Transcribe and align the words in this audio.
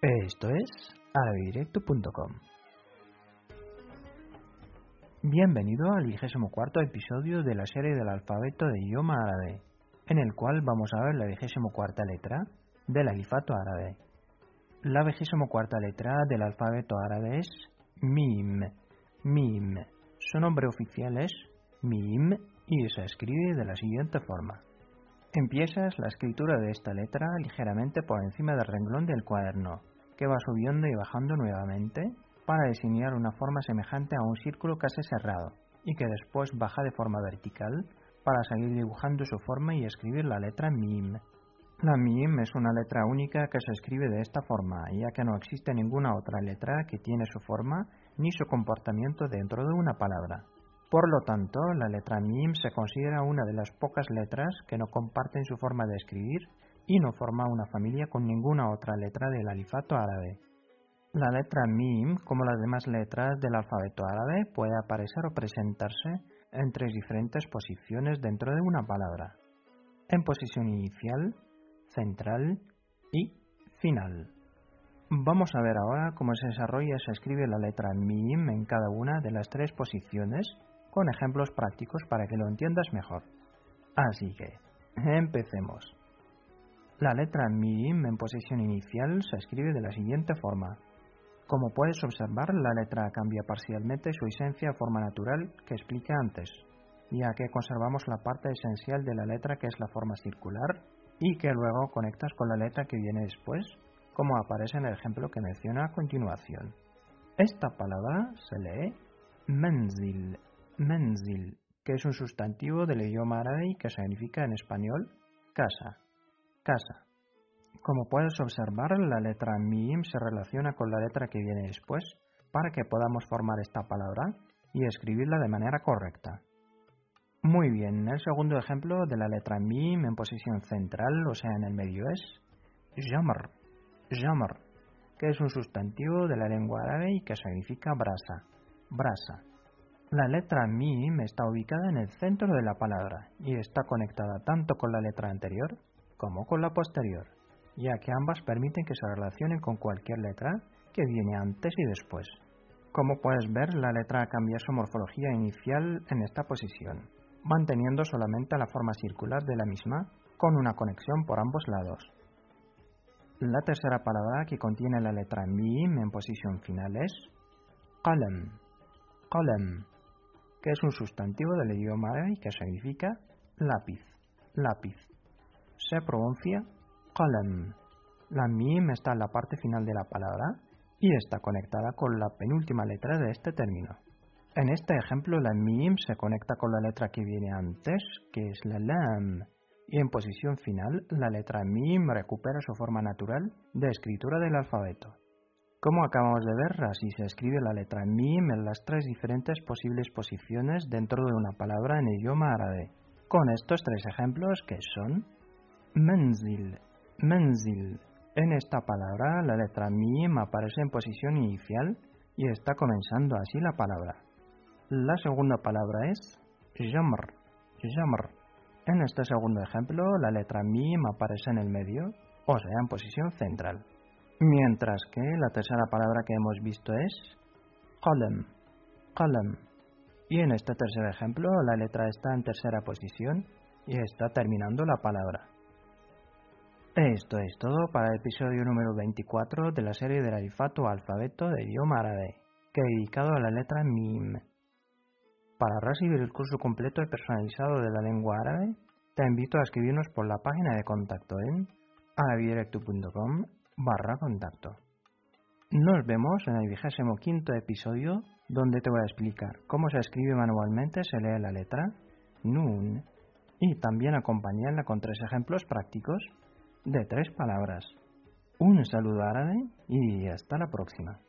Esto 0.00 0.48
es 0.50 0.70
arabedirecto.com. 1.12 2.32
Bienvenido 5.22 5.90
al 5.90 6.06
vigésimo 6.06 6.52
cuarto 6.52 6.80
episodio 6.80 7.42
de 7.42 7.56
la 7.56 7.66
serie 7.66 7.96
del 7.96 8.08
alfabeto 8.08 8.68
de 8.68 8.78
idioma 8.78 9.16
árabe, 9.20 9.60
en 10.06 10.18
el 10.20 10.36
cual 10.36 10.60
vamos 10.62 10.90
a 10.94 11.02
ver 11.02 11.16
la 11.16 11.26
vigésimo 11.26 11.72
cuarta 11.72 12.04
letra 12.04 12.46
del 12.86 13.08
alifato 13.08 13.54
árabe. 13.54 13.96
La 14.82 15.02
vigésimo 15.02 15.48
cuarta 15.48 15.80
letra 15.80 16.14
del 16.28 16.42
alfabeto 16.42 16.94
árabe 16.96 17.38
es 17.40 17.48
Mim. 18.00 18.60
Mim. 19.24 19.78
Su 20.20 20.38
nombre 20.38 20.68
oficial 20.68 21.18
es 21.18 21.32
Mim 21.82 22.36
y 22.68 22.88
se 22.90 23.02
escribe 23.02 23.56
de 23.56 23.64
la 23.64 23.74
siguiente 23.74 24.20
forma. 24.20 24.62
Empiezas 25.34 25.98
la 25.98 26.08
escritura 26.08 26.58
de 26.58 26.70
esta 26.70 26.94
letra 26.94 27.26
ligeramente 27.42 28.02
por 28.02 28.22
encima 28.24 28.52
del 28.52 28.64
renglón 28.64 29.04
del 29.04 29.24
cuaderno, 29.24 29.82
que 30.16 30.26
va 30.26 30.36
subiendo 30.38 30.86
y 30.86 30.94
bajando 30.94 31.36
nuevamente 31.36 32.00
para 32.46 32.68
diseñar 32.68 33.12
una 33.12 33.32
forma 33.32 33.60
semejante 33.60 34.16
a 34.16 34.26
un 34.26 34.36
círculo 34.36 34.78
casi 34.78 35.02
cerrado, 35.02 35.52
y 35.84 35.94
que 35.96 36.06
después 36.06 36.50
baja 36.54 36.82
de 36.82 36.92
forma 36.92 37.20
vertical 37.20 37.84
para 38.24 38.42
seguir 38.44 38.74
dibujando 38.74 39.26
su 39.26 39.38
forma 39.40 39.74
y 39.74 39.84
escribir 39.84 40.24
la 40.24 40.40
letra 40.40 40.70
Mim. 40.70 41.18
La 41.82 41.96
Mim 41.98 42.40
es 42.40 42.54
una 42.54 42.72
letra 42.72 43.04
única 43.04 43.48
que 43.48 43.60
se 43.60 43.72
escribe 43.72 44.08
de 44.08 44.22
esta 44.22 44.40
forma, 44.40 44.86
ya 44.92 45.10
que 45.14 45.24
no 45.24 45.36
existe 45.36 45.74
ninguna 45.74 46.16
otra 46.16 46.40
letra 46.40 46.86
que 46.88 46.98
tiene 46.98 47.26
su 47.26 47.38
forma 47.40 47.86
ni 48.16 48.32
su 48.32 48.46
comportamiento 48.46 49.28
dentro 49.28 49.62
de 49.62 49.74
una 49.74 49.92
palabra. 49.92 50.42
Por 50.90 51.06
lo 51.10 51.20
tanto, 51.20 51.60
la 51.74 51.88
letra 51.88 52.18
Mim 52.18 52.54
se 52.54 52.70
considera 52.70 53.22
una 53.22 53.44
de 53.44 53.52
las 53.52 53.70
pocas 53.72 54.08
letras 54.08 54.54
que 54.66 54.78
no 54.78 54.86
comparten 54.86 55.44
su 55.44 55.58
forma 55.58 55.86
de 55.86 55.96
escribir 55.96 56.40
y 56.86 56.98
no 56.98 57.12
forma 57.12 57.46
una 57.46 57.66
familia 57.66 58.06
con 58.06 58.26
ninguna 58.26 58.70
otra 58.70 58.96
letra 58.96 59.28
del 59.28 59.48
alifato 59.48 59.96
árabe. 59.96 60.38
La 61.12 61.30
letra 61.30 61.66
Mim, 61.66 62.16
como 62.24 62.44
las 62.44 62.58
demás 62.58 62.86
letras 62.86 63.38
del 63.40 63.54
alfabeto 63.54 64.04
árabe, 64.06 64.46
puede 64.54 64.72
aparecer 64.82 65.26
o 65.26 65.34
presentarse 65.34 66.22
en 66.52 66.72
tres 66.72 66.94
diferentes 66.94 67.46
posiciones 67.48 68.18
dentro 68.22 68.54
de 68.54 68.62
una 68.62 68.82
palabra. 68.86 69.34
En 70.08 70.22
posición 70.22 70.68
inicial, 70.68 71.34
central 71.94 72.60
y 73.12 73.34
final. 73.80 74.32
Vamos 75.10 75.50
a 75.54 75.62
ver 75.62 75.76
ahora 75.76 76.12
cómo 76.14 76.34
se 76.34 76.46
desarrolla 76.46 76.96
y 76.96 77.04
se 77.04 77.12
escribe 77.12 77.46
la 77.46 77.58
letra 77.58 77.92
Mim 77.94 78.48
en 78.48 78.64
cada 78.64 78.88
una 78.88 79.20
de 79.20 79.30
las 79.30 79.50
tres 79.50 79.72
posiciones 79.72 80.46
con 80.98 81.08
ejemplos 81.08 81.52
prácticos 81.52 82.02
para 82.08 82.26
que 82.26 82.36
lo 82.36 82.48
entiendas 82.48 82.92
mejor. 82.92 83.22
Así 83.94 84.34
que, 84.34 84.58
empecemos. 84.96 85.94
La 86.98 87.14
letra 87.14 87.48
MIM 87.48 88.04
en 88.04 88.16
posición 88.16 88.58
inicial 88.58 89.22
se 89.22 89.36
escribe 89.36 89.72
de 89.72 89.80
la 89.80 89.92
siguiente 89.92 90.34
forma. 90.34 90.76
Como 91.46 91.70
puedes 91.70 92.02
observar, 92.02 92.52
la 92.52 92.74
letra 92.74 93.12
cambia 93.12 93.44
parcialmente 93.46 94.10
su 94.12 94.26
esencia 94.26 94.70
a 94.70 94.74
forma 94.74 94.98
natural 94.98 95.52
que 95.64 95.74
expliqué 95.74 96.12
antes, 96.20 96.50
ya 97.12 97.32
que 97.36 97.48
conservamos 97.48 98.02
la 98.08 98.18
parte 98.24 98.50
esencial 98.50 99.04
de 99.04 99.14
la 99.14 99.24
letra 99.24 99.54
que 99.54 99.68
es 99.68 99.78
la 99.78 99.86
forma 99.86 100.16
circular 100.16 100.82
y 101.20 101.38
que 101.38 101.52
luego 101.52 101.92
conectas 101.92 102.32
con 102.36 102.48
la 102.48 102.56
letra 102.56 102.86
que 102.86 102.96
viene 102.96 103.22
después, 103.22 103.64
como 104.14 104.36
aparece 104.36 104.78
en 104.78 104.86
el 104.86 104.94
ejemplo 104.94 105.28
que 105.28 105.40
menciona 105.40 105.84
a 105.84 105.92
continuación. 105.92 106.74
Esta 107.36 107.68
palabra 107.78 108.32
se 108.48 108.58
lee 108.58 108.94
menzil 109.46 110.36
menzil, 110.78 111.58
que 111.84 111.94
es 111.94 112.04
un 112.04 112.12
sustantivo 112.12 112.86
del 112.86 113.02
idioma 113.02 113.40
árabe 113.40 113.76
que 113.78 113.90
significa 113.90 114.44
en 114.44 114.52
español 114.52 115.10
casa, 115.54 115.98
casa. 116.62 117.04
Como 117.82 118.08
puedes 118.08 118.38
observar, 118.40 118.98
la 118.98 119.20
letra 119.20 119.58
mim 119.58 120.02
se 120.04 120.18
relaciona 120.18 120.72
con 120.74 120.90
la 120.90 121.00
letra 121.00 121.28
que 121.28 121.38
viene 121.38 121.68
después 121.68 122.04
para 122.52 122.70
que 122.70 122.84
podamos 122.84 123.26
formar 123.26 123.58
esta 123.60 123.82
palabra 123.82 124.34
y 124.72 124.84
escribirla 124.84 125.38
de 125.38 125.48
manera 125.48 125.80
correcta. 125.80 126.42
Muy 127.42 127.70
bien, 127.70 128.08
el 128.08 128.20
segundo 128.20 128.58
ejemplo 128.58 129.06
de 129.06 129.16
la 129.16 129.28
letra 129.28 129.58
mim 129.58 130.04
en 130.04 130.14
posición 130.14 130.60
central, 130.62 131.26
o 131.30 131.34
sea, 131.34 131.50
en 131.56 131.64
el 131.64 131.74
medio, 131.74 132.04
es 132.10 132.40
jamr, 133.10 133.50
jamr, 134.10 134.60
que 135.18 135.28
es 135.28 135.40
un 135.40 135.48
sustantivo 135.48 136.26
de 136.26 136.36
la 136.36 136.48
lengua 136.48 136.82
árabe 136.82 137.12
y 137.12 137.20
que 137.22 137.36
significa 137.36 137.92
brasa, 137.94 138.44
brasa. 138.90 139.42
La 140.10 140.26
letra 140.26 140.66
mim 140.66 141.20
está 141.20 141.44
ubicada 141.46 141.90
en 141.90 141.98
el 141.98 142.08
centro 142.18 142.48
de 142.48 142.62
la 142.62 142.72
palabra 142.72 143.28
y 143.40 143.54
está 143.56 143.82
conectada 143.82 144.38
tanto 144.42 144.74
con 144.76 144.90
la 144.90 145.02
letra 145.02 145.28
anterior 145.28 145.76
como 146.16 146.46
con 146.46 146.62
la 146.62 146.70
posterior, 146.70 147.26
ya 147.76 147.92
que 147.98 148.10
ambas 148.18 148.40
permiten 148.40 148.86
que 148.86 148.94
se 148.94 149.06
relacionen 149.06 149.60
con 149.60 149.76
cualquier 149.76 150.18
letra 150.20 150.62
que 150.94 151.04
viene 151.04 151.36
antes 151.36 151.74
y 151.76 151.84
después. 151.84 152.26
Como 152.90 153.20
puedes 153.20 153.52
ver, 153.52 153.74
la 153.74 153.92
letra 153.92 154.26
cambia 154.28 154.56
su 154.58 154.72
morfología 154.72 155.30
inicial 155.34 156.02
en 156.08 156.22
esta 156.22 156.44
posición, 156.44 157.10
manteniendo 157.44 158.02
solamente 158.06 158.56
la 158.56 158.66
forma 158.66 158.94
circular 158.94 159.42
de 159.44 159.56
la 159.56 159.66
misma 159.66 160.08
con 160.38 160.56
una 160.56 160.72
conexión 160.72 161.26
por 161.26 161.38
ambos 161.38 161.64
lados. 161.68 161.98
La 163.40 163.60
tercera 163.60 164.02
palabra 164.02 164.46
que 164.46 164.56
contiene 164.56 165.02
la 165.02 165.12
letra 165.12 165.44
mim 165.46 165.98
en 165.98 166.10
posición 166.10 166.60
final 166.62 166.96
es 166.96 167.12
qalam. 168.02 168.58
Qalam 169.30 169.84
es 170.70 170.82
un 170.82 170.90
sustantivo 170.90 171.54
del 171.56 171.72
idioma 171.72 172.10
árabe 172.10 172.38
que 172.40 172.50
significa 172.50 173.18
lápiz, 173.56 174.00
lápiz. 174.54 174.96
Se 175.78 176.00
pronuncia 176.00 176.62
qalam. 177.14 177.74
La 178.30 178.46
mim 178.46 178.90
está 178.90 179.12
en 179.12 179.20
la 179.20 179.28
parte 179.28 179.56
final 179.56 179.84
de 179.84 179.94
la 179.94 180.04
palabra 180.04 180.60
y 181.00 181.14
está 181.14 181.38
conectada 181.38 181.92
con 181.92 182.18
la 182.18 182.28
penúltima 182.38 182.84
letra 182.84 183.18
de 183.18 183.30
este 183.30 183.52
término. 183.52 183.96
En 184.54 184.68
este 184.70 184.94
ejemplo, 184.96 185.38
la 185.40 185.54
mim 185.54 185.94
se 186.06 186.16
conecta 186.16 186.56
con 186.56 186.72
la 186.72 186.80
letra 186.80 187.08
que 187.10 187.24
viene 187.24 187.50
antes, 187.52 188.02
que 188.32 188.48
es 188.48 188.58
la 188.64 188.78
lam, 188.78 189.44
y 189.86 190.00
en 190.00 190.08
posición 190.10 190.56
final, 190.58 191.06
la 191.10 191.30
letra 191.30 191.64
mim 191.64 192.10
recupera 192.10 192.60
su 192.60 192.74
forma 192.74 193.00
natural 193.00 193.52
de 193.72 193.88
escritura 193.88 194.38
del 194.38 194.56
alfabeto. 194.56 195.14
Como 195.80 196.04
acabamos 196.04 196.44
de 196.44 196.54
ver, 196.56 196.84
así 196.90 197.08
se 197.12 197.24
escribe 197.24 197.60
la 197.60 197.72
letra 197.72 198.04
mim 198.04 198.50
en 198.50 198.64
las 198.64 198.84
tres 198.84 199.04
diferentes 199.04 199.60
posibles 199.64 200.10
posiciones 200.10 200.88
dentro 200.90 201.24
de 201.24 201.32
una 201.32 201.52
palabra 201.52 202.00
en 202.00 202.08
idioma 202.08 202.52
árabe, 202.52 202.90
con 203.28 203.48
estos 203.50 203.84
tres 203.84 204.04
ejemplos 204.06 204.60
que 204.66 204.78
son 204.92 205.24
menzil, 205.94 206.76
menzil. 207.18 208.00
En 208.34 208.54
esta 208.54 208.80
palabra 208.80 209.40
la 209.42 209.54
letra 209.54 209.88
mim 209.88 210.38
aparece 210.38 210.80
en 210.80 210.90
posición 210.90 211.36
inicial 211.36 211.96
y 212.36 212.50
está 212.50 212.74
comenzando 212.74 213.36
así 213.36 213.60
la 213.60 213.76
palabra. 213.76 214.16
La 214.88 215.16
segunda 215.18 215.58
palabra 215.58 216.10
es 216.10 216.40
jamr, 216.74 217.34
jamr. 217.80 218.30
En 218.86 219.02
este 219.02 219.24
segundo 219.24 219.62
ejemplo 219.62 220.02
la 220.18 220.32
letra 220.32 220.64
mim 220.64 221.06
aparece 221.06 221.50
en 221.52 221.58
el 221.58 221.68
medio, 221.68 222.02
o 222.46 222.58
sea, 222.58 222.72
en 222.80 222.88
posición 222.88 223.30
central. 223.38 223.84
Mientras 224.40 225.00
que 225.10 225.20
la 225.20 225.50
tercera 225.50 225.86
palabra 225.90 226.22
que 226.24 226.34
hemos 226.34 226.60
visto 226.62 226.92
es 226.92 227.12
qalam, 228.00 228.46
qalam. 229.14 229.56
Y 230.28 230.40
en 230.40 230.52
este 230.52 230.74
tercer 230.74 231.06
ejemplo 231.06 231.50
la 231.64 231.76
letra 231.76 232.08
está 232.08 232.34
en 232.34 232.44
tercera 232.44 232.80
posición 232.82 233.44
y 233.86 233.98
está 233.98 234.28
terminando 234.28 234.84
la 234.84 234.96
palabra. 235.02 235.48
Esto 236.94 237.38
es 237.38 237.56
todo 237.58 237.88
para 237.92 238.08
el 238.10 238.20
episodio 238.20 238.64
número 238.64 238.94
24 238.94 239.72
de 239.72 239.82
la 239.82 239.92
serie 239.92 240.22
del 240.22 240.34
alifato 240.34 240.86
alfabeto 240.86 241.48
de 241.48 241.64
idioma 241.64 242.00
árabe, 242.00 242.36
que 242.72 242.80
he 242.80 242.96
dedicado 242.96 243.30
a 243.32 243.40
la 243.40 243.50
letra 243.50 243.82
MIM. 243.82 244.34
Para 245.58 245.80
recibir 245.80 246.20
el 246.20 246.32
curso 246.32 246.58
completo 246.58 247.02
y 247.02 247.08
personalizado 247.08 247.80
de 247.80 247.90
la 247.90 248.02
lengua 248.02 248.36
árabe, 248.40 248.74
te 249.16 249.26
invito 249.26 249.58
a 249.58 249.62
escribirnos 249.62 250.08
por 250.14 250.28
la 250.28 250.38
página 250.38 250.76
de 250.76 250.84
contacto 250.84 251.36
en 251.40 251.66
arabidirecto.com 252.16 253.57
barra 253.78 254.18
contacto. 254.18 254.76
Nos 255.70 256.04
vemos 256.06 256.42
en 256.46 256.56
el 256.56 256.68
vigésimo 256.68 257.16
quinto 257.16 257.54
episodio 257.54 258.22
donde 258.48 258.80
te 258.80 258.90
voy 258.90 259.00
a 259.00 259.04
explicar 259.04 259.60
cómo 259.66 259.88
se 259.90 259.98
escribe 259.98 260.34
manualmente, 260.34 261.02
se 261.04 261.18
lee 261.18 261.38
la 261.38 261.52
letra 261.52 261.92
Nun 262.42 263.04
y 263.60 263.78
también 263.80 264.14
acompañarla 264.14 264.84
con 264.84 265.00
tres 265.00 265.18
ejemplos 265.24 265.64
prácticos 265.64 266.22
de 266.84 267.04
tres 267.04 267.30
palabras. 267.36 267.84
Un 268.58 268.84
saludo 268.84 269.22
árabe 269.22 269.54
y 269.88 270.26
hasta 270.28 270.58
la 270.58 270.68
próxima. 270.68 271.20